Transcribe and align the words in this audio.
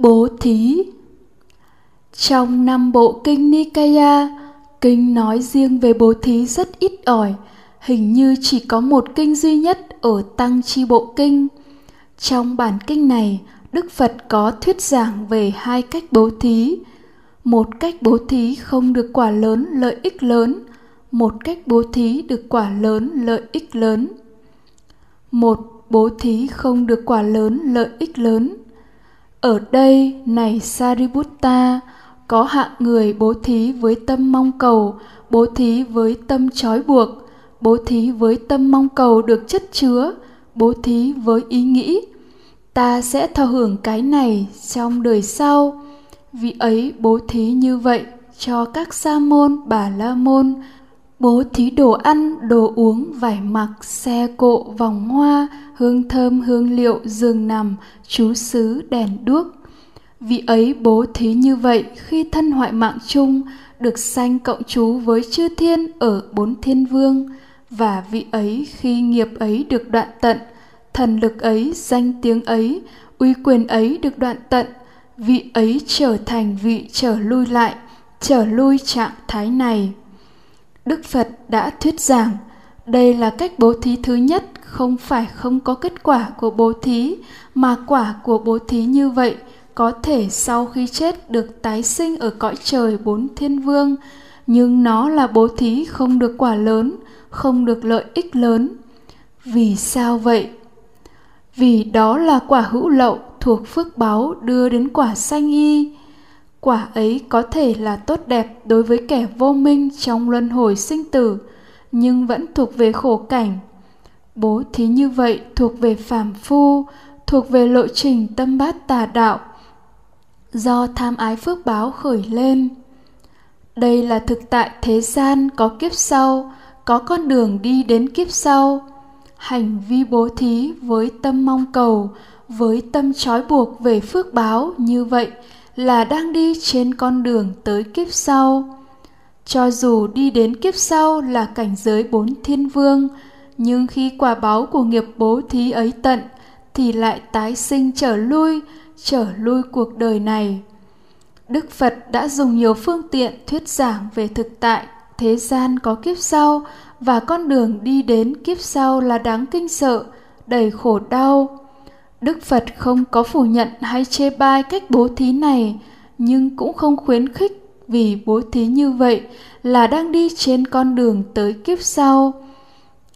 Bố 0.00 0.28
thí 0.40 0.82
Trong 2.12 2.64
năm 2.64 2.92
bộ 2.92 3.20
kinh 3.24 3.50
Nikaya, 3.50 4.28
kinh 4.80 5.14
nói 5.14 5.42
riêng 5.42 5.78
về 5.78 5.92
bố 5.92 6.12
thí 6.22 6.46
rất 6.46 6.78
ít 6.78 6.92
ỏi, 7.04 7.34
hình 7.80 8.12
như 8.12 8.34
chỉ 8.40 8.60
có 8.60 8.80
một 8.80 9.04
kinh 9.14 9.34
duy 9.34 9.56
nhất 9.56 9.78
ở 10.00 10.22
Tăng 10.36 10.62
Chi 10.62 10.84
Bộ 10.84 11.12
Kinh. 11.16 11.48
Trong 12.18 12.56
bản 12.56 12.78
kinh 12.86 13.08
này, 13.08 13.40
Đức 13.72 13.90
Phật 13.90 14.28
có 14.28 14.50
thuyết 14.50 14.80
giảng 14.80 15.26
về 15.26 15.52
hai 15.56 15.82
cách 15.82 16.04
bố 16.10 16.30
thí. 16.40 16.78
Một 17.44 17.66
cách 17.80 17.94
bố 18.00 18.18
thí 18.28 18.54
không 18.54 18.92
được 18.92 19.10
quả 19.12 19.30
lớn 19.30 19.66
lợi 19.72 19.96
ích 20.02 20.22
lớn, 20.22 20.62
một 21.10 21.34
cách 21.44 21.58
bố 21.66 21.82
thí 21.92 22.22
được 22.22 22.42
quả 22.48 22.70
lớn 22.80 23.10
lợi 23.14 23.42
ích 23.52 23.76
lớn. 23.76 24.08
Một 25.30 25.58
bố 25.90 26.08
thí 26.18 26.46
không 26.46 26.86
được 26.86 27.00
quả 27.06 27.22
lớn 27.22 27.60
lợi 27.64 27.88
ích 27.98 28.18
lớn 28.18 28.56
ở 29.40 29.60
đây 29.70 30.14
này 30.26 30.60
sariputta, 30.60 31.80
có 32.28 32.42
hạng 32.42 32.70
người 32.78 33.12
bố 33.12 33.34
thí 33.42 33.72
với 33.72 33.96
tâm 34.06 34.32
mong 34.32 34.52
cầu, 34.58 34.98
bố 35.30 35.46
thí 35.46 35.82
với 35.82 36.18
tâm 36.26 36.50
trói 36.50 36.82
buộc, 36.82 37.08
bố 37.60 37.76
thí 37.86 38.10
với 38.10 38.38
tâm 38.48 38.70
mong 38.70 38.88
cầu 38.88 39.22
được 39.22 39.44
chất 39.46 39.62
chứa, 39.72 40.12
bố 40.54 40.72
thí 40.82 41.12
với 41.12 41.40
ý 41.48 41.62
nghĩ. 41.62 42.00
Ta 42.74 43.00
sẽ 43.00 43.26
thọ 43.26 43.44
hưởng 43.44 43.76
cái 43.76 44.02
này 44.02 44.46
trong 44.68 45.02
đời 45.02 45.22
sau. 45.22 45.82
Vì 46.32 46.54
ấy 46.58 46.94
bố 46.98 47.18
thí 47.28 47.52
như 47.52 47.78
vậy 47.78 48.04
cho 48.38 48.64
các 48.64 48.94
sa 48.94 49.18
môn, 49.18 49.60
bà 49.66 49.88
la 49.88 50.14
môn 50.14 50.54
bố 51.20 51.42
thí 51.52 51.70
đồ 51.70 51.90
ăn, 51.90 52.48
đồ 52.48 52.72
uống, 52.76 53.12
vải 53.12 53.40
mặc, 53.40 53.68
xe 53.80 54.28
cộ, 54.36 54.62
vòng 54.78 55.08
hoa, 55.08 55.48
hương 55.74 56.08
thơm, 56.08 56.40
hương 56.40 56.76
liệu, 56.76 57.00
giường 57.04 57.48
nằm, 57.48 57.76
chú 58.08 58.34
xứ, 58.34 58.82
đèn 58.90 59.24
đuốc. 59.24 59.46
Vì 60.20 60.42
ấy 60.46 60.74
bố 60.74 61.04
thí 61.14 61.34
như 61.34 61.56
vậy 61.56 61.84
khi 61.96 62.24
thân 62.24 62.50
hoại 62.50 62.72
mạng 62.72 62.98
chung, 63.06 63.42
được 63.80 63.98
sanh 63.98 64.38
cộng 64.38 64.62
chú 64.66 64.98
với 64.98 65.22
chư 65.30 65.48
thiên 65.48 65.86
ở 65.98 66.22
bốn 66.32 66.60
thiên 66.60 66.86
vương. 66.86 67.28
Và 67.70 68.04
vị 68.10 68.26
ấy 68.30 68.66
khi 68.70 69.00
nghiệp 69.00 69.28
ấy 69.38 69.66
được 69.70 69.90
đoạn 69.90 70.08
tận, 70.20 70.36
thần 70.92 71.20
lực 71.20 71.40
ấy, 71.42 71.72
danh 71.74 72.12
tiếng 72.22 72.44
ấy, 72.44 72.82
uy 73.18 73.34
quyền 73.44 73.66
ấy 73.66 73.98
được 73.98 74.18
đoạn 74.18 74.36
tận, 74.48 74.66
vị 75.16 75.50
ấy 75.54 75.80
trở 75.86 76.16
thành 76.26 76.56
vị 76.62 76.88
trở 76.92 77.18
lui 77.18 77.46
lại, 77.46 77.74
trở 78.20 78.44
lui 78.44 78.78
trạng 78.78 79.12
thái 79.28 79.50
này 79.50 79.92
đức 80.86 81.04
phật 81.04 81.28
đã 81.48 81.70
thuyết 81.70 82.00
giảng, 82.00 82.30
đây 82.86 83.14
là 83.14 83.30
cách 83.30 83.52
bố 83.58 83.72
thí 83.82 83.96
thứ 83.96 84.14
nhất, 84.14 84.44
không 84.60 84.96
phải 84.96 85.26
không 85.34 85.60
có 85.60 85.74
kết 85.74 86.02
quả 86.02 86.30
của 86.38 86.50
bố 86.50 86.72
thí, 86.72 87.16
mà 87.54 87.76
quả 87.86 88.14
của 88.22 88.38
bố 88.38 88.58
thí 88.58 88.84
như 88.84 89.10
vậy 89.10 89.36
có 89.74 89.90
thể 89.90 90.28
sau 90.30 90.66
khi 90.66 90.86
chết 90.86 91.30
được 91.30 91.62
tái 91.62 91.82
sinh 91.82 92.18
ở 92.18 92.30
cõi 92.30 92.54
trời 92.64 92.98
bốn 92.98 93.28
thiên 93.36 93.60
vương, 93.60 93.96
nhưng 94.46 94.82
nó 94.82 95.08
là 95.08 95.26
bố 95.26 95.48
thí 95.48 95.84
không 95.84 96.18
được 96.18 96.34
quả 96.38 96.54
lớn, 96.54 96.96
không 97.30 97.64
được 97.64 97.84
lợi 97.84 98.04
ích 98.14 98.36
lớn. 98.36 98.68
Vì 99.44 99.76
sao 99.76 100.18
vậy? 100.18 100.50
Vì 101.56 101.84
đó 101.84 102.18
là 102.18 102.40
quả 102.48 102.60
hữu 102.60 102.88
lậu 102.88 103.18
thuộc 103.40 103.66
phước 103.66 103.98
báo 103.98 104.34
đưa 104.42 104.68
đến 104.68 104.88
quả 104.88 105.14
sanh 105.14 105.52
y 105.52 105.92
quả 106.60 106.88
ấy 106.94 107.20
có 107.28 107.42
thể 107.42 107.74
là 107.74 107.96
tốt 107.96 108.20
đẹp 108.26 108.60
đối 108.64 108.82
với 108.82 108.98
kẻ 109.08 109.26
vô 109.38 109.52
minh 109.52 109.88
trong 110.00 110.30
luân 110.30 110.48
hồi 110.48 110.76
sinh 110.76 111.10
tử, 111.10 111.38
nhưng 111.92 112.26
vẫn 112.26 112.46
thuộc 112.54 112.76
về 112.76 112.92
khổ 112.92 113.16
cảnh. 113.16 113.58
Bố 114.34 114.62
thí 114.72 114.86
như 114.86 115.08
vậy 115.08 115.40
thuộc 115.56 115.80
về 115.80 115.94
phàm 115.94 116.34
phu, 116.34 116.86
thuộc 117.26 117.50
về 117.50 117.66
lộ 117.66 117.86
trình 117.86 118.26
tâm 118.36 118.58
bát 118.58 118.88
tà 118.88 119.06
đạo, 119.06 119.40
do 120.52 120.86
tham 120.96 121.16
ái 121.16 121.36
phước 121.36 121.66
báo 121.66 121.90
khởi 121.90 122.24
lên. 122.30 122.68
Đây 123.76 124.02
là 124.02 124.18
thực 124.18 124.50
tại 124.50 124.70
thế 124.82 125.00
gian 125.00 125.48
có 125.56 125.68
kiếp 125.68 125.92
sau, 125.94 126.52
có 126.84 126.98
con 126.98 127.28
đường 127.28 127.58
đi 127.62 127.82
đến 127.82 128.08
kiếp 128.08 128.30
sau. 128.30 128.88
Hành 129.36 129.82
vi 129.88 130.04
bố 130.04 130.28
thí 130.28 130.72
với 130.82 131.10
tâm 131.22 131.46
mong 131.46 131.64
cầu, 131.72 132.10
với 132.48 132.82
tâm 132.92 133.12
trói 133.12 133.42
buộc 133.42 133.80
về 133.80 134.00
phước 134.00 134.34
báo 134.34 134.72
như 134.78 135.04
vậy 135.04 135.30
là 135.76 136.04
đang 136.04 136.32
đi 136.32 136.54
trên 136.62 136.94
con 136.94 137.22
đường 137.22 137.52
tới 137.64 137.84
kiếp 137.84 138.06
sau. 138.10 138.76
Cho 139.44 139.70
dù 139.70 140.06
đi 140.06 140.30
đến 140.30 140.56
kiếp 140.56 140.74
sau 140.74 141.20
là 141.20 141.46
cảnh 141.54 141.74
giới 141.78 142.02
bốn 142.02 142.34
thiên 142.44 142.68
vương, 142.68 143.08
nhưng 143.58 143.86
khi 143.86 144.12
quả 144.18 144.34
báo 144.34 144.66
của 144.66 144.82
nghiệp 144.82 145.04
bố 145.16 145.40
thí 145.48 145.70
ấy 145.70 145.92
tận, 146.02 146.20
thì 146.74 146.92
lại 146.92 147.20
tái 147.32 147.56
sinh 147.56 147.92
trở 147.92 148.16
lui 148.16 148.60
trở 149.04 149.26
lui 149.38 149.62
cuộc 149.72 149.98
đời 149.98 150.20
này. 150.20 150.60
Đức 151.48 151.70
phật 151.70 151.94
đã 152.12 152.28
dùng 152.28 152.56
nhiều 152.56 152.74
phương 152.74 153.02
tiện 153.10 153.34
thuyết 153.46 153.68
giảng 153.68 154.08
về 154.14 154.28
thực 154.28 154.60
tại, 154.60 154.86
thế 155.18 155.36
gian 155.36 155.78
có 155.78 155.94
kiếp 155.94 156.18
sau 156.18 156.62
và 157.00 157.20
con 157.20 157.48
đường 157.48 157.78
đi 157.82 158.02
đến 158.02 158.34
kiếp 158.44 158.60
sau 158.60 159.00
là 159.00 159.18
đáng 159.18 159.46
kinh 159.46 159.68
sợ, 159.68 160.04
đầy 160.46 160.70
khổ 160.70 160.98
đau 160.98 161.59
đức 162.20 162.42
phật 162.42 162.64
không 162.76 163.04
có 163.10 163.22
phủ 163.22 163.44
nhận 163.44 163.68
hay 163.80 164.04
chê 164.04 164.30
bai 164.30 164.62
cách 164.62 164.90
bố 164.90 165.08
thí 165.08 165.32
này 165.32 165.80
nhưng 166.18 166.56
cũng 166.56 166.72
không 166.72 166.96
khuyến 166.96 167.28
khích 167.28 167.52
vì 167.88 168.18
bố 168.26 168.40
thí 168.52 168.66
như 168.66 168.90
vậy 168.90 169.22
là 169.62 169.86
đang 169.86 170.12
đi 170.12 170.28
trên 170.36 170.66
con 170.66 170.94
đường 170.94 171.22
tới 171.34 171.52
kiếp 171.52 171.80
sau 171.80 172.32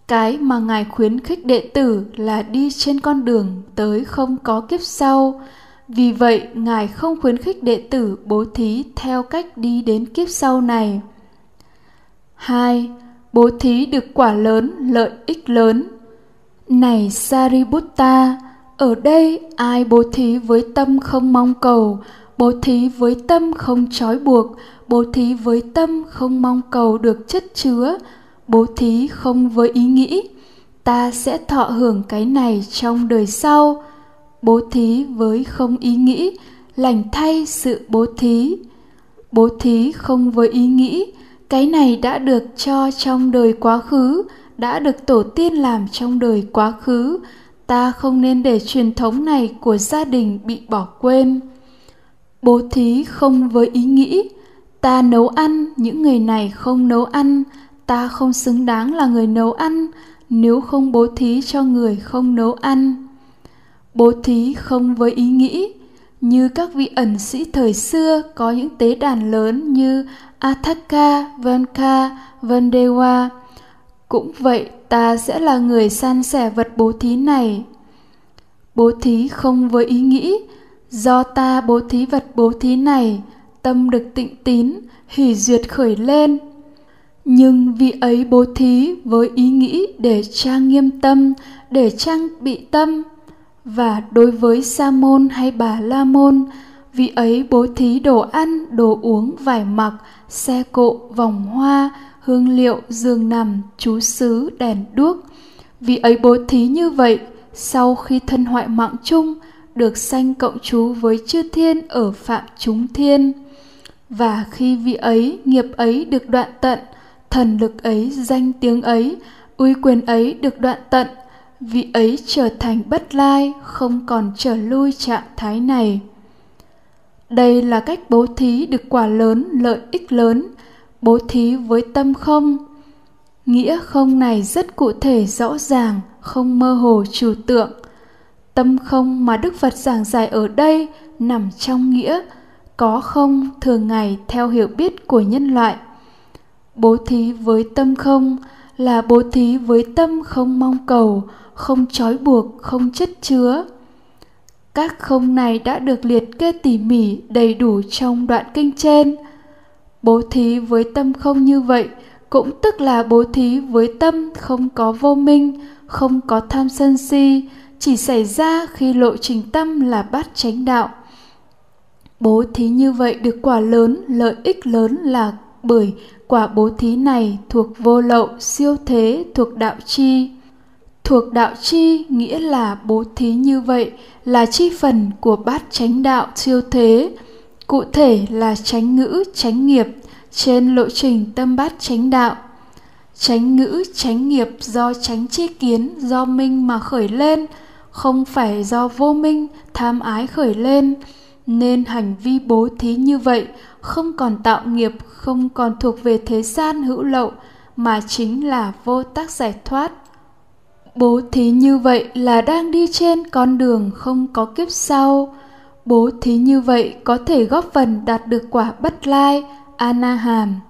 cái 0.08 0.38
mà 0.38 0.58
ngài 0.58 0.84
khuyến 0.84 1.20
khích 1.20 1.46
đệ 1.46 1.70
tử 1.74 2.04
là 2.16 2.42
đi 2.42 2.70
trên 2.70 3.00
con 3.00 3.24
đường 3.24 3.62
tới 3.74 4.04
không 4.04 4.36
có 4.42 4.60
kiếp 4.60 4.80
sau 4.80 5.40
vì 5.88 6.12
vậy 6.12 6.48
ngài 6.54 6.88
không 6.88 7.20
khuyến 7.20 7.36
khích 7.36 7.62
đệ 7.62 7.88
tử 7.90 8.18
bố 8.24 8.44
thí 8.54 8.84
theo 8.96 9.22
cách 9.22 9.56
đi 9.56 9.82
đến 9.82 10.06
kiếp 10.06 10.28
sau 10.28 10.60
này 10.60 11.00
2. 12.44 12.90
Bố 13.32 13.50
thí 13.60 13.86
được 13.86 14.04
quả 14.14 14.32
lớn, 14.32 14.72
lợi 14.80 15.10
ích 15.26 15.50
lớn. 15.50 15.88
Này 16.68 17.10
Sariputta, 17.10 18.36
ở 18.76 18.94
đây 18.94 19.40
ai 19.56 19.84
bố 19.84 20.02
thí 20.12 20.38
với 20.38 20.64
tâm 20.74 21.00
không 21.00 21.32
mong 21.32 21.54
cầu, 21.60 21.98
bố 22.38 22.52
thí 22.62 22.88
với 22.88 23.16
tâm 23.28 23.52
không 23.52 23.86
trói 23.90 24.18
buộc, 24.18 24.56
bố 24.88 25.04
thí 25.12 25.34
với 25.34 25.62
tâm 25.74 26.02
không 26.08 26.42
mong 26.42 26.60
cầu 26.70 26.98
được 26.98 27.28
chất 27.28 27.44
chứa, 27.54 27.98
bố 28.48 28.66
thí 28.76 29.06
không 29.06 29.48
với 29.48 29.68
ý 29.68 29.84
nghĩ. 29.84 30.22
Ta 30.84 31.10
sẽ 31.10 31.38
thọ 31.38 31.64
hưởng 31.64 32.02
cái 32.08 32.24
này 32.24 32.64
trong 32.72 33.08
đời 33.08 33.26
sau. 33.26 33.82
Bố 34.42 34.60
thí 34.70 35.04
với 35.04 35.44
không 35.44 35.76
ý 35.80 35.96
nghĩ 35.96 36.36
lành 36.76 37.02
thay 37.12 37.46
sự 37.46 37.80
bố 37.88 38.06
thí. 38.18 38.56
Bố 39.32 39.48
thí 39.60 39.92
không 39.92 40.30
với 40.30 40.48
ý 40.48 40.66
nghĩ 40.66 41.12
cái 41.48 41.66
này 41.66 41.96
đã 41.96 42.18
được 42.18 42.42
cho 42.56 42.90
trong 42.90 43.30
đời 43.30 43.52
quá 43.52 43.78
khứ 43.78 44.22
đã 44.58 44.78
được 44.78 45.06
tổ 45.06 45.22
tiên 45.22 45.54
làm 45.54 45.86
trong 45.92 46.18
đời 46.18 46.46
quá 46.52 46.72
khứ 46.80 47.18
ta 47.66 47.92
không 47.92 48.20
nên 48.20 48.42
để 48.42 48.60
truyền 48.60 48.94
thống 48.94 49.24
này 49.24 49.54
của 49.60 49.76
gia 49.76 50.04
đình 50.04 50.38
bị 50.44 50.62
bỏ 50.68 50.88
quên 51.00 51.40
bố 52.42 52.60
thí 52.70 53.04
không 53.04 53.48
với 53.48 53.70
ý 53.72 53.84
nghĩ 53.84 54.28
ta 54.80 55.02
nấu 55.02 55.28
ăn 55.28 55.66
những 55.76 56.02
người 56.02 56.18
này 56.18 56.52
không 56.54 56.88
nấu 56.88 57.04
ăn 57.04 57.42
ta 57.86 58.08
không 58.08 58.32
xứng 58.32 58.66
đáng 58.66 58.94
là 58.94 59.06
người 59.06 59.26
nấu 59.26 59.52
ăn 59.52 59.86
nếu 60.30 60.60
không 60.60 60.92
bố 60.92 61.06
thí 61.06 61.42
cho 61.42 61.62
người 61.62 61.96
không 61.96 62.34
nấu 62.34 62.52
ăn 62.52 63.06
bố 63.94 64.12
thí 64.22 64.54
không 64.54 64.94
với 64.94 65.10
ý 65.10 65.24
nghĩ 65.24 65.72
như 66.20 66.48
các 66.48 66.74
vị 66.74 66.90
ẩn 66.94 67.18
sĩ 67.18 67.44
thời 67.44 67.74
xưa 67.74 68.22
có 68.34 68.50
những 68.50 68.68
tế 68.78 68.94
đàn 68.94 69.30
lớn 69.30 69.72
như 69.72 70.06
Athaka, 70.38 71.30
Vanka, 71.38 72.10
Vandewa. 72.42 73.28
Cũng 74.08 74.32
vậy, 74.38 74.70
ta 74.88 75.16
sẽ 75.16 75.38
là 75.38 75.58
người 75.58 75.88
san 75.88 76.22
sẻ 76.22 76.50
vật 76.50 76.68
bố 76.76 76.92
thí 76.92 77.16
này. 77.16 77.64
Bố 78.74 78.90
thí 79.00 79.28
không 79.28 79.68
với 79.68 79.84
ý 79.84 80.00
nghĩ, 80.00 80.38
do 80.90 81.22
ta 81.22 81.60
bố 81.60 81.80
thí 81.80 82.06
vật 82.06 82.24
bố 82.34 82.52
thí 82.60 82.76
này, 82.76 83.22
tâm 83.62 83.90
được 83.90 84.04
tịnh 84.14 84.36
tín, 84.44 84.72
hỷ 85.08 85.34
duyệt 85.34 85.68
khởi 85.68 85.96
lên, 85.96 86.38
nhưng 87.24 87.74
vị 87.74 87.92
ấy 88.00 88.24
bố 88.24 88.44
thí 88.54 88.94
với 89.04 89.30
ý 89.34 89.50
nghĩ 89.50 89.86
để 89.98 90.22
trang 90.22 90.68
nghiêm 90.68 91.00
tâm 91.00 91.32
để 91.70 91.90
trang 91.90 92.28
bị 92.40 92.64
tâm. 92.70 93.02
Và 93.64 94.02
đối 94.10 94.30
với 94.30 94.62
sa 94.62 94.90
môn 94.90 95.28
hay 95.28 95.50
bà 95.50 95.80
la 95.80 96.04
môn 96.04 96.44
vị 96.92 97.12
ấy 97.16 97.46
bố 97.50 97.66
thí 97.76 98.00
đồ 98.00 98.18
ăn 98.18 98.76
đồ 98.76 98.98
uống 99.02 99.36
vải 99.40 99.64
mặc 99.64 99.92
xe 100.28 100.62
cộ 100.72 101.00
vòng 101.16 101.42
hoa 101.42 101.90
hương 102.24 102.48
liệu 102.48 102.80
giường 102.88 103.28
nằm, 103.28 103.62
chú 103.78 104.00
xứ 104.00 104.50
đèn 104.58 104.84
đuốc. 104.94 105.16
Vì 105.80 105.96
ấy 105.96 106.16
bố 106.16 106.36
thí 106.48 106.66
như 106.66 106.90
vậy, 106.90 107.18
sau 107.52 107.94
khi 107.94 108.20
thân 108.26 108.44
hoại 108.44 108.68
mạng 108.68 108.94
chung, 109.02 109.34
được 109.74 109.96
sanh 109.96 110.34
cộng 110.34 110.58
chú 110.62 110.92
với 110.92 111.18
chư 111.26 111.42
thiên 111.42 111.88
ở 111.88 112.12
phạm 112.12 112.42
chúng 112.58 112.88
thiên. 112.88 113.32
Và 114.10 114.44
khi 114.50 114.76
vị 114.76 114.94
ấy, 114.94 115.38
nghiệp 115.44 115.66
ấy 115.76 116.04
được 116.04 116.28
đoạn 116.28 116.48
tận, 116.60 116.78
thần 117.30 117.58
lực 117.60 117.82
ấy 117.82 118.10
danh 118.10 118.52
tiếng 118.52 118.82
ấy, 118.82 119.16
uy 119.56 119.74
quyền 119.74 120.06
ấy 120.06 120.34
được 120.34 120.60
đoạn 120.60 120.78
tận, 120.90 121.06
vị 121.60 121.90
ấy 121.92 122.18
trở 122.26 122.48
thành 122.58 122.82
bất 122.86 123.14
lai, 123.14 123.52
không 123.62 124.06
còn 124.06 124.32
trở 124.36 124.54
lui 124.54 124.92
trạng 124.92 125.24
thái 125.36 125.60
này. 125.60 126.00
Đây 127.30 127.62
là 127.62 127.80
cách 127.80 128.00
bố 128.10 128.26
thí 128.26 128.66
được 128.66 128.82
quả 128.88 129.06
lớn, 129.06 129.44
lợi 129.52 129.78
ích 129.90 130.12
lớn 130.12 130.53
bố 131.04 131.18
thí 131.28 131.56
với 131.56 131.82
tâm 131.94 132.14
không? 132.14 132.56
Nghĩa 133.46 133.78
không 133.84 134.18
này 134.18 134.42
rất 134.42 134.76
cụ 134.76 134.92
thể, 134.92 135.26
rõ 135.26 135.58
ràng, 135.58 136.00
không 136.20 136.58
mơ 136.58 136.74
hồ, 136.74 137.04
trừu 137.12 137.34
tượng. 137.46 137.70
Tâm 138.54 138.78
không 138.78 139.26
mà 139.26 139.36
đức 139.36 139.54
phật 139.54 139.74
giảng 139.74 140.04
giải 140.04 140.26
ở 140.26 140.48
đây 140.48 140.88
nằm 141.18 141.48
trong 141.58 141.90
nghĩa, 141.90 142.20
có 142.76 143.00
không 143.00 143.50
thường 143.60 143.88
ngày 143.88 144.18
theo 144.28 144.48
hiểu 144.48 144.68
biết 144.76 145.06
của 145.06 145.20
nhân 145.20 145.54
loại. 145.54 145.76
Bố 146.74 146.96
thí 146.96 147.32
với 147.32 147.64
tâm 147.74 147.96
không 147.96 148.36
là 148.76 149.02
bố 149.02 149.22
thí 149.32 149.56
với 149.56 149.84
tâm 149.96 150.22
không 150.22 150.58
mong 150.58 150.78
cầu, 150.86 151.22
không 151.54 151.86
trói 151.86 152.18
buộc, 152.18 152.62
không 152.62 152.92
chất 152.92 153.10
chứa. 153.20 153.64
Các 154.74 154.98
không 154.98 155.34
này 155.34 155.58
đã 155.58 155.78
được 155.78 156.04
liệt 156.04 156.38
kê 156.38 156.52
tỉ 156.52 156.78
mỉ 156.78 157.20
đầy 157.28 157.54
đủ 157.54 157.82
trong 157.90 158.26
đoạn 158.26 158.46
kinh 158.54 158.72
trên 158.76 159.16
bố 160.04 160.22
thí 160.30 160.58
với 160.58 160.84
tâm 160.94 161.12
không 161.12 161.44
như 161.44 161.60
vậy, 161.60 161.88
cũng 162.30 162.50
tức 162.62 162.80
là 162.80 163.02
bố 163.02 163.24
thí 163.24 163.60
với 163.60 163.94
tâm 164.00 164.30
không 164.38 164.68
có 164.68 164.92
vô 164.92 165.14
minh, 165.14 165.60
không 165.86 166.20
có 166.26 166.40
tham 166.40 166.68
sân 166.68 166.96
si, 166.96 167.48
chỉ 167.78 167.96
xảy 167.96 168.24
ra 168.24 168.66
khi 168.66 168.92
lộ 168.92 169.16
trình 169.16 169.42
tâm 169.52 169.80
là 169.80 170.02
bát 170.02 170.28
chánh 170.34 170.64
đạo. 170.64 170.90
Bố 172.20 172.44
thí 172.54 172.68
như 172.68 172.92
vậy 172.92 173.14
được 173.14 173.36
quả 173.42 173.60
lớn, 173.60 173.96
lợi 174.08 174.34
ích 174.42 174.66
lớn 174.66 174.96
là 175.02 175.32
bởi 175.62 175.92
quả 176.26 176.46
bố 176.46 176.70
thí 176.78 176.96
này 176.96 177.38
thuộc 177.48 177.66
vô 177.78 178.00
lậu, 178.00 178.28
siêu 178.38 178.76
thế, 178.86 179.24
thuộc 179.34 179.56
đạo 179.56 179.76
chi. 179.84 180.30
Thuộc 181.04 181.32
đạo 181.32 181.52
chi 181.62 182.04
nghĩa 182.08 182.38
là 182.38 182.78
bố 182.84 183.04
thí 183.16 183.34
như 183.34 183.60
vậy 183.60 183.92
là 184.24 184.46
chi 184.46 184.70
phần 184.78 185.10
của 185.20 185.36
bát 185.36 185.62
chánh 185.70 186.02
đạo 186.02 186.26
siêu 186.34 186.60
thế 186.70 187.10
cụ 187.66 187.84
thể 187.92 188.26
là 188.30 188.54
tránh 188.54 188.96
ngữ 188.96 189.24
tránh 189.34 189.66
nghiệp, 189.66 189.86
trên 190.32 190.74
lộ 190.74 190.88
trình 190.88 191.32
tâm 191.34 191.56
bát 191.56 191.74
chánh 191.78 192.10
đạo. 192.10 192.36
Tránh 193.18 193.56
ngữ 193.56 193.84
tránh 193.94 194.28
nghiệp 194.28 194.48
do 194.60 194.92
tránh 194.94 195.26
chi 195.26 195.48
kiến, 195.48 195.94
do 195.98 196.24
minh 196.24 196.66
mà 196.66 196.78
khởi 196.78 197.08
lên, 197.08 197.46
không 197.90 198.24
phải 198.24 198.64
do 198.64 198.88
vô 198.88 199.12
minh, 199.12 199.46
tham 199.74 200.00
ái 200.00 200.26
khởi 200.26 200.54
lên. 200.54 200.94
Nên 201.46 201.84
hành 201.84 202.14
vi 202.22 202.38
bố 202.38 202.68
thí 202.78 202.94
như 202.94 203.18
vậy 203.18 203.46
không 203.80 204.12
còn 204.12 204.36
tạo 204.42 204.62
nghiệp, 204.66 204.92
không 205.06 205.48
còn 205.48 205.76
thuộc 205.80 206.02
về 206.02 206.18
thế 206.26 206.42
gian 206.42 206.82
hữu 206.82 207.02
lậu, 207.02 207.32
mà 207.76 208.00
chính 208.08 208.48
là 208.48 208.72
vô 208.84 209.02
tác 209.02 209.30
giải 209.30 209.54
thoát. 209.64 209.92
Bố 210.94 211.20
thí 211.32 211.50
như 211.50 211.78
vậy 211.78 212.08
là 212.14 212.40
đang 212.40 212.70
đi 212.70 212.86
trên 212.92 213.28
con 213.30 213.58
đường 213.58 213.90
không 213.94 214.26
có 214.32 214.44
kiếp 214.44 214.70
sau 214.70 215.34
bố 215.84 216.10
thí 216.20 216.36
như 216.36 216.60
vậy 216.60 216.94
có 217.04 217.18
thể 217.26 217.44
góp 217.44 217.72
phần 217.72 218.04
đạt 218.04 218.26
được 218.26 218.42
quả 218.50 218.72
bất 218.80 219.06
lai 219.06 219.44
anaham 219.76 220.60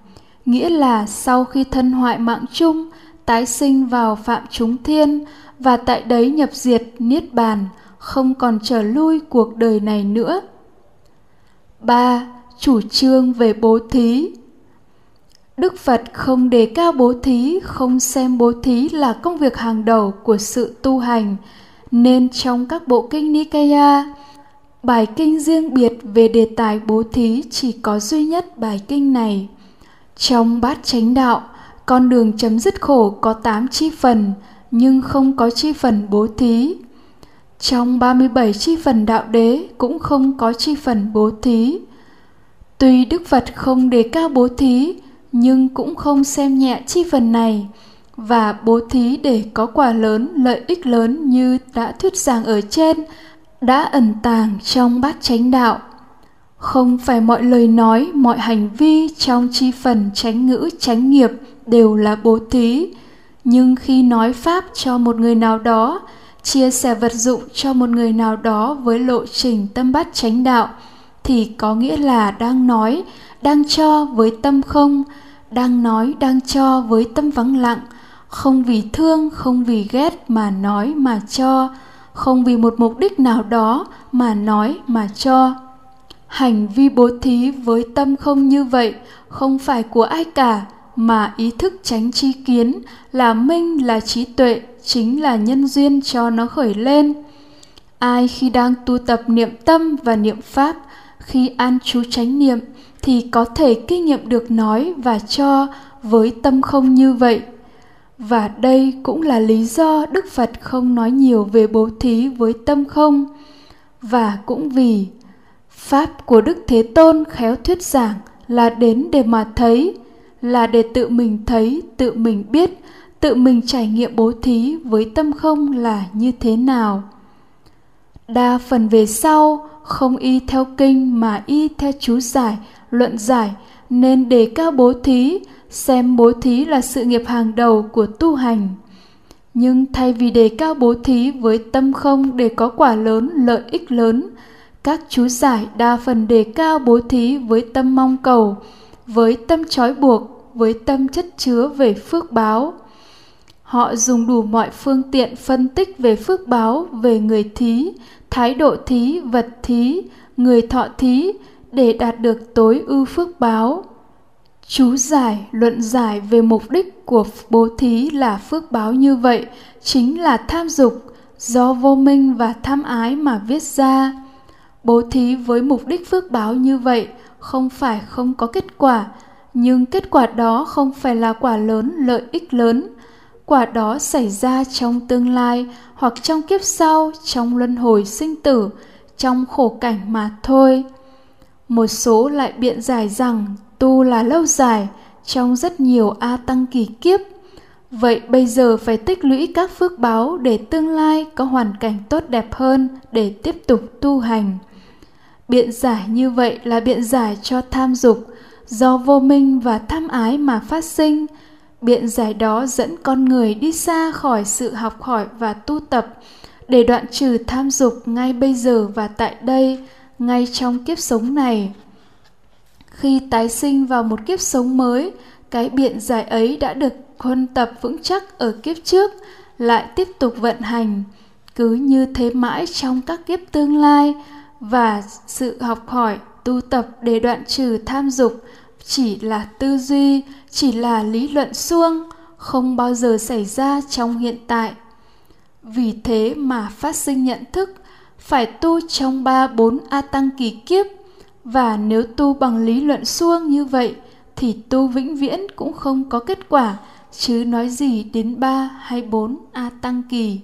nghĩa 0.46 0.68
là 0.68 1.06
sau 1.06 1.44
khi 1.44 1.64
thân 1.64 1.92
hoại 1.92 2.18
mạng 2.18 2.44
chung 2.52 2.90
tái 3.26 3.46
sinh 3.46 3.86
vào 3.86 4.16
phạm 4.16 4.42
chúng 4.50 4.82
thiên 4.82 5.24
và 5.58 5.76
tại 5.76 6.02
đấy 6.02 6.30
nhập 6.30 6.50
diệt 6.52 6.82
niết 6.98 7.34
bàn 7.34 7.66
không 7.98 8.34
còn 8.34 8.58
trở 8.62 8.82
lui 8.82 9.20
cuộc 9.20 9.56
đời 9.56 9.80
này 9.80 10.04
nữa 10.04 10.40
3. 11.80 12.26
Chủ 12.58 12.80
trương 12.80 13.32
về 13.32 13.52
bố 13.52 13.78
thí 13.90 14.30
Đức 15.56 15.78
Phật 15.78 16.02
không 16.12 16.50
đề 16.50 16.66
cao 16.66 16.92
bố 16.92 17.12
thí, 17.22 17.60
không 17.62 18.00
xem 18.00 18.38
bố 18.38 18.52
thí 18.62 18.88
là 18.88 19.12
công 19.12 19.38
việc 19.38 19.56
hàng 19.56 19.84
đầu 19.84 20.12
của 20.22 20.38
sự 20.38 20.76
tu 20.82 20.98
hành, 20.98 21.36
nên 21.90 22.28
trong 22.28 22.66
các 22.66 22.88
bộ 22.88 23.08
kinh 23.10 23.32
Nikaya, 23.32 24.14
bài 24.84 25.06
kinh 25.16 25.40
riêng 25.40 25.74
biệt 25.74 25.92
về 26.02 26.28
đề 26.28 26.48
tài 26.56 26.80
bố 26.86 27.02
thí 27.12 27.42
chỉ 27.50 27.72
có 27.72 28.00
duy 28.00 28.24
nhất 28.24 28.58
bài 28.58 28.80
kinh 28.88 29.12
này. 29.12 29.48
Trong 30.16 30.60
bát 30.60 30.78
chánh 30.82 31.14
đạo, 31.14 31.42
con 31.86 32.08
đường 32.08 32.32
chấm 32.36 32.58
dứt 32.58 32.80
khổ 32.80 33.10
có 33.10 33.32
8 33.32 33.68
chi 33.68 33.90
phần, 33.90 34.32
nhưng 34.70 35.02
không 35.02 35.36
có 35.36 35.50
chi 35.50 35.72
phần 35.72 36.06
bố 36.10 36.26
thí. 36.38 36.74
Trong 37.58 37.98
37 37.98 38.52
chi 38.52 38.76
phần 38.76 39.06
đạo 39.06 39.24
đế 39.30 39.66
cũng 39.78 39.98
không 39.98 40.38
có 40.38 40.52
chi 40.52 40.74
phần 40.74 41.12
bố 41.12 41.30
thí. 41.42 41.78
Tuy 42.78 43.04
Đức 43.04 43.26
Phật 43.26 43.44
không 43.54 43.90
đề 43.90 44.02
cao 44.02 44.28
bố 44.28 44.48
thí, 44.48 44.94
nhưng 45.32 45.68
cũng 45.68 45.94
không 45.94 46.24
xem 46.24 46.58
nhẹ 46.58 46.82
chi 46.86 47.04
phần 47.10 47.32
này 47.32 47.66
và 48.16 48.52
bố 48.52 48.80
thí 48.90 49.16
để 49.16 49.44
có 49.54 49.66
quả 49.66 49.92
lớn, 49.92 50.28
lợi 50.36 50.60
ích 50.66 50.86
lớn 50.86 51.30
như 51.30 51.58
đã 51.74 51.92
thuyết 51.92 52.16
giảng 52.16 52.44
ở 52.44 52.60
trên, 52.60 52.96
đã 53.66 53.82
ẩn 53.82 54.14
tàng 54.22 54.58
trong 54.64 55.00
bát 55.00 55.16
chánh 55.20 55.50
đạo. 55.50 55.78
Không 56.56 56.98
phải 56.98 57.20
mọi 57.20 57.42
lời 57.42 57.68
nói, 57.68 58.10
mọi 58.14 58.38
hành 58.38 58.68
vi 58.78 59.08
trong 59.08 59.48
chi 59.52 59.70
phần 59.70 60.10
chánh 60.14 60.46
ngữ, 60.46 60.68
chánh 60.78 61.10
nghiệp 61.10 61.30
đều 61.66 61.96
là 61.96 62.16
bố 62.22 62.38
thí, 62.50 62.88
nhưng 63.44 63.76
khi 63.76 64.02
nói 64.02 64.32
pháp 64.32 64.64
cho 64.74 64.98
một 64.98 65.16
người 65.16 65.34
nào 65.34 65.58
đó 65.58 66.00
chia 66.42 66.70
sẻ 66.70 66.94
vật 66.94 67.12
dụng 67.12 67.40
cho 67.54 67.72
một 67.72 67.88
người 67.88 68.12
nào 68.12 68.36
đó 68.36 68.74
với 68.74 68.98
lộ 68.98 69.26
trình 69.26 69.66
tâm 69.74 69.92
bát 69.92 70.08
chánh 70.12 70.44
đạo 70.44 70.68
thì 71.24 71.44
có 71.44 71.74
nghĩa 71.74 71.96
là 71.96 72.30
đang 72.30 72.66
nói 72.66 73.04
đang 73.42 73.68
cho 73.68 74.04
với 74.04 74.32
tâm 74.42 74.62
không 74.62 75.02
đang 75.50 75.82
nói 75.82 76.14
đang 76.18 76.40
cho 76.40 76.80
với 76.80 77.06
tâm 77.14 77.30
vắng 77.30 77.56
lặng. 77.56 77.78
Không 78.28 78.64
vì 78.64 78.82
thương 78.92 79.30
không 79.30 79.64
vì 79.64 79.88
ghét 79.90 80.24
mà 80.30 80.50
nói 80.50 80.94
mà 80.96 81.20
cho 81.28 81.68
không 82.14 82.44
vì 82.44 82.56
một 82.56 82.74
mục 82.78 82.98
đích 82.98 83.20
nào 83.20 83.42
đó 83.42 83.86
mà 84.12 84.34
nói 84.34 84.78
mà 84.86 85.08
cho. 85.14 85.54
Hành 86.26 86.68
vi 86.68 86.88
bố 86.88 87.10
thí 87.22 87.50
với 87.50 87.84
tâm 87.94 88.16
không 88.16 88.48
như 88.48 88.64
vậy 88.64 88.94
không 89.28 89.58
phải 89.58 89.82
của 89.82 90.02
ai 90.02 90.24
cả, 90.24 90.64
mà 90.96 91.34
ý 91.36 91.50
thức 91.58 91.80
tránh 91.82 92.12
chi 92.12 92.32
kiến 92.32 92.82
là 93.12 93.34
minh, 93.34 93.86
là 93.86 94.00
trí 94.00 94.24
tuệ, 94.24 94.60
chính 94.84 95.22
là 95.22 95.36
nhân 95.36 95.66
duyên 95.66 96.02
cho 96.02 96.30
nó 96.30 96.46
khởi 96.46 96.74
lên. 96.74 97.14
Ai 97.98 98.28
khi 98.28 98.50
đang 98.50 98.74
tu 98.86 98.98
tập 98.98 99.22
niệm 99.26 99.50
tâm 99.64 99.96
và 100.02 100.16
niệm 100.16 100.40
pháp, 100.40 100.76
khi 101.18 101.50
an 101.56 101.78
trú 101.84 102.02
chánh 102.10 102.38
niệm 102.38 102.58
thì 103.02 103.28
có 103.30 103.44
thể 103.44 103.74
kinh 103.74 104.04
nghiệm 104.04 104.28
được 104.28 104.50
nói 104.50 104.94
và 104.96 105.18
cho 105.18 105.66
với 106.02 106.32
tâm 106.42 106.62
không 106.62 106.94
như 106.94 107.12
vậy 107.12 107.42
và 108.28 108.48
đây 108.48 108.94
cũng 109.02 109.22
là 109.22 109.38
lý 109.38 109.64
do 109.64 110.06
đức 110.06 110.24
phật 110.30 110.50
không 110.60 110.94
nói 110.94 111.10
nhiều 111.10 111.44
về 111.44 111.66
bố 111.66 111.88
thí 112.00 112.28
với 112.28 112.52
tâm 112.66 112.84
không. 112.84 113.26
Và 114.02 114.38
cũng 114.46 114.68
vì 114.68 115.06
pháp 115.68 116.26
của 116.26 116.40
đức 116.40 116.64
thế 116.66 116.82
tôn 116.82 117.24
khéo 117.24 117.56
thuyết 117.56 117.82
giảng 117.82 118.14
là 118.48 118.70
đến 118.70 119.06
để 119.12 119.22
mà 119.22 119.44
thấy, 119.56 119.94
là 120.42 120.66
để 120.66 120.82
tự 120.94 121.08
mình 121.08 121.38
thấy, 121.46 121.82
tự 121.96 122.12
mình 122.12 122.44
biết, 122.50 122.70
tự 123.20 123.34
mình 123.34 123.60
trải 123.66 123.86
nghiệm 123.86 124.16
bố 124.16 124.32
thí 124.42 124.76
với 124.76 125.10
tâm 125.14 125.32
không 125.32 125.72
là 125.72 126.04
như 126.12 126.32
thế 126.40 126.56
nào. 126.56 127.02
Đa 128.28 128.58
phần 128.58 128.88
về 128.88 129.06
sau, 129.06 129.68
không 129.82 130.16
y 130.16 130.40
theo 130.40 130.64
kinh 130.76 131.20
mà 131.20 131.42
y 131.46 131.68
theo 131.68 131.92
chú 132.00 132.20
giải, 132.20 132.56
luận 132.90 133.18
giải, 133.18 133.50
nên 133.90 134.28
đề 134.28 134.52
cao 134.54 134.70
bố 134.70 134.92
thí 134.92 135.38
xem 135.74 136.16
bố 136.16 136.32
thí 136.32 136.64
là 136.64 136.80
sự 136.80 137.04
nghiệp 137.04 137.22
hàng 137.26 137.54
đầu 137.54 137.82
của 137.92 138.06
tu 138.06 138.34
hành. 138.34 138.68
Nhưng 139.54 139.92
thay 139.92 140.12
vì 140.12 140.30
đề 140.30 140.48
cao 140.48 140.74
bố 140.74 140.94
thí 140.94 141.30
với 141.30 141.58
tâm 141.58 141.92
không 141.92 142.36
để 142.36 142.48
có 142.48 142.68
quả 142.68 142.94
lớn, 142.94 143.30
lợi 143.34 143.62
ích 143.70 143.92
lớn, 143.92 144.30
các 144.84 145.00
chú 145.08 145.28
giải 145.28 145.66
đa 145.76 145.96
phần 145.96 146.28
đề 146.28 146.44
cao 146.44 146.78
bố 146.78 147.00
thí 147.00 147.36
với 147.36 147.60
tâm 147.74 147.94
mong 147.94 148.16
cầu, 148.22 148.56
với 149.06 149.36
tâm 149.46 149.64
trói 149.64 149.94
buộc, 149.94 150.50
với 150.54 150.74
tâm 150.86 151.08
chất 151.08 151.26
chứa 151.36 151.68
về 151.68 151.94
phước 151.94 152.32
báo. 152.32 152.72
Họ 153.62 153.96
dùng 153.96 154.26
đủ 154.26 154.42
mọi 154.42 154.70
phương 154.70 155.02
tiện 155.02 155.36
phân 155.36 155.68
tích 155.68 155.98
về 155.98 156.16
phước 156.16 156.48
báo, 156.48 156.86
về 156.92 157.18
người 157.18 157.50
thí, 157.54 157.92
thái 158.30 158.54
độ 158.54 158.76
thí, 158.86 159.20
vật 159.20 159.48
thí, 159.62 160.02
người 160.36 160.62
thọ 160.62 160.86
thí 160.98 161.32
để 161.72 161.92
đạt 161.92 162.20
được 162.20 162.54
tối 162.54 162.82
ưu 162.86 163.04
phước 163.04 163.40
báo 163.40 163.84
chú 164.66 164.96
giải, 164.96 165.46
luận 165.50 165.82
giải 165.82 166.20
về 166.20 166.42
mục 166.42 166.70
đích 166.70 167.06
của 167.06 167.24
bố 167.50 167.68
thí 167.78 168.10
là 168.10 168.36
phước 168.36 168.72
báo 168.72 168.92
như 168.92 169.16
vậy 169.16 169.46
chính 169.82 170.20
là 170.20 170.36
tham 170.36 170.68
dục 170.68 171.04
do 171.38 171.72
vô 171.72 171.94
minh 171.94 172.34
và 172.34 172.54
tham 172.62 172.82
ái 172.82 173.16
mà 173.16 173.40
viết 173.46 173.62
ra. 173.62 174.12
Bố 174.84 175.02
thí 175.10 175.36
với 175.36 175.62
mục 175.62 175.86
đích 175.86 176.10
phước 176.10 176.30
báo 176.30 176.54
như 176.54 176.78
vậy 176.78 177.08
không 177.38 177.70
phải 177.70 178.00
không 178.08 178.34
có 178.34 178.46
kết 178.46 178.78
quả, 178.78 179.06
nhưng 179.54 179.86
kết 179.86 180.10
quả 180.10 180.26
đó 180.26 180.64
không 180.64 180.92
phải 180.92 181.16
là 181.16 181.32
quả 181.32 181.56
lớn, 181.56 181.94
lợi 181.98 182.22
ích 182.30 182.54
lớn. 182.54 182.88
Quả 183.46 183.66
đó 183.66 183.98
xảy 183.98 184.28
ra 184.28 184.64
trong 184.64 185.00
tương 185.00 185.34
lai 185.34 185.66
hoặc 185.94 186.14
trong 186.22 186.42
kiếp 186.42 186.62
sau, 186.62 187.12
trong 187.24 187.56
luân 187.56 187.76
hồi 187.76 188.04
sinh 188.04 188.42
tử, 188.42 188.68
trong 189.16 189.46
khổ 189.46 189.78
cảnh 189.80 190.12
mà 190.12 190.30
thôi. 190.42 190.84
Một 191.68 191.86
số 191.86 192.28
lại 192.28 192.52
biện 192.58 192.82
giải 192.82 193.08
rằng 193.08 193.46
tu 193.84 194.02
là 194.02 194.22
lâu 194.22 194.46
dài 194.46 194.88
trong 195.24 195.56
rất 195.56 195.80
nhiều 195.80 196.10
a 196.10 196.36
tăng 196.36 196.66
kỳ 196.66 196.86
kiếp 197.00 197.20
vậy 197.90 198.22
bây 198.28 198.46
giờ 198.46 198.76
phải 198.76 198.96
tích 198.96 199.24
lũy 199.24 199.52
các 199.54 199.70
phước 199.70 199.98
báo 199.98 200.36
để 200.36 200.58
tương 200.58 200.88
lai 200.88 201.26
có 201.34 201.44
hoàn 201.44 201.72
cảnh 201.80 201.96
tốt 202.08 202.24
đẹp 202.28 202.54
hơn 202.54 202.88
để 203.12 203.34
tiếp 203.42 203.62
tục 203.66 203.80
tu 204.00 204.20
hành 204.20 204.58
Biện 205.48 205.72
giải 205.72 206.04
như 206.08 206.30
vậy 206.30 206.58
là 206.64 206.80
biện 206.80 207.04
giải 207.04 207.38
cho 207.42 207.62
tham 207.70 207.94
dục, 207.94 208.26
do 208.66 208.96
vô 208.96 209.20
minh 209.20 209.60
và 209.60 209.78
tham 209.78 210.08
ái 210.08 210.38
mà 210.38 210.60
phát 210.68 210.84
sinh. 210.84 211.26
Biện 211.80 212.08
giải 212.08 212.34
đó 212.34 212.66
dẫn 212.66 212.96
con 213.02 213.24
người 213.24 213.54
đi 213.54 213.72
xa 213.72 214.12
khỏi 214.12 214.44
sự 214.44 214.72
học 214.72 215.02
hỏi 215.02 215.26
và 215.38 215.52
tu 215.52 215.80
tập 215.80 216.06
để 216.68 216.82
đoạn 216.82 217.04
trừ 217.10 217.38
tham 217.38 217.70
dục 217.70 217.94
ngay 218.06 218.32
bây 218.32 218.54
giờ 218.54 218.88
và 218.94 219.08
tại 219.08 219.34
đây, 219.42 219.78
ngay 220.18 220.48
trong 220.52 220.84
kiếp 220.84 220.98
sống 220.98 221.34
này. 221.34 221.72
Khi 223.04 223.20
tái 223.30 223.48
sinh 223.48 223.86
vào 223.86 224.02
một 224.02 224.20
kiếp 224.26 224.40
sống 224.40 224.76
mới, 224.76 225.12
cái 225.50 225.68
biện 225.68 226.00
giải 226.00 226.22
ấy 226.22 226.56
đã 226.56 226.74
được 226.74 226.92
huân 227.18 227.46
tập 227.46 227.72
vững 227.80 228.02
chắc 228.02 228.38
ở 228.38 228.52
kiếp 228.62 228.76
trước, 228.84 229.10
lại 229.58 229.88
tiếp 229.96 230.08
tục 230.18 230.34
vận 230.38 230.60
hành, 230.60 231.02
cứ 231.54 231.70
như 231.70 232.06
thế 232.06 232.30
mãi 232.30 232.66
trong 232.66 233.00
các 233.06 233.26
kiếp 233.26 233.40
tương 233.52 233.76
lai 233.76 234.14
và 234.60 235.02
sự 235.26 235.58
học 235.60 235.88
hỏi, 235.88 236.18
tu 236.44 236.60
tập 236.60 236.88
để 237.02 237.20
đoạn 237.20 237.44
trừ 237.44 237.78
tham 237.86 238.10
dục 238.10 238.44
chỉ 238.84 239.20
là 239.20 239.48
tư 239.58 239.78
duy, 239.78 240.22
chỉ 240.50 240.72
là 240.72 241.02
lý 241.02 241.28
luận 241.28 241.54
suông, 241.54 242.08
không 242.36 242.76
bao 242.76 242.94
giờ 242.94 243.18
xảy 243.20 243.44
ra 243.44 243.80
trong 243.90 244.18
hiện 244.18 244.38
tại. 244.46 244.72
Vì 245.62 245.94
thế 246.04 246.34
mà 246.36 246.68
phát 246.76 246.96
sinh 246.96 247.24
nhận 247.24 247.44
thức 247.52 247.74
phải 248.18 248.46
tu 248.46 248.80
trong 248.88 249.24
ba 249.24 249.46
bốn 249.46 249.78
A 249.90 250.00
Tăng 250.00 250.30
kỳ 250.38 250.50
kiếp 250.50 250.86
và 251.44 251.76
nếu 251.76 252.02
tu 252.02 252.34
bằng 252.34 252.56
lý 252.56 252.80
luận 252.80 253.04
suông 253.04 253.48
như 253.48 253.64
vậy, 253.64 253.94
thì 254.36 254.52
tu 254.68 254.86
vĩnh 254.86 255.16
viễn 255.16 255.40
cũng 255.56 255.72
không 255.72 256.08
có 256.08 256.18
kết 256.20 256.48
quả, 256.48 256.76
chứ 257.12 257.44
nói 257.46 257.68
gì 257.68 258.02
đến 258.02 258.40
ba 258.40 258.70
hay 258.80 259.02
bốn 259.02 259.36
A 259.52 259.70
Tăng 259.80 260.02
kỳ. 260.10 260.40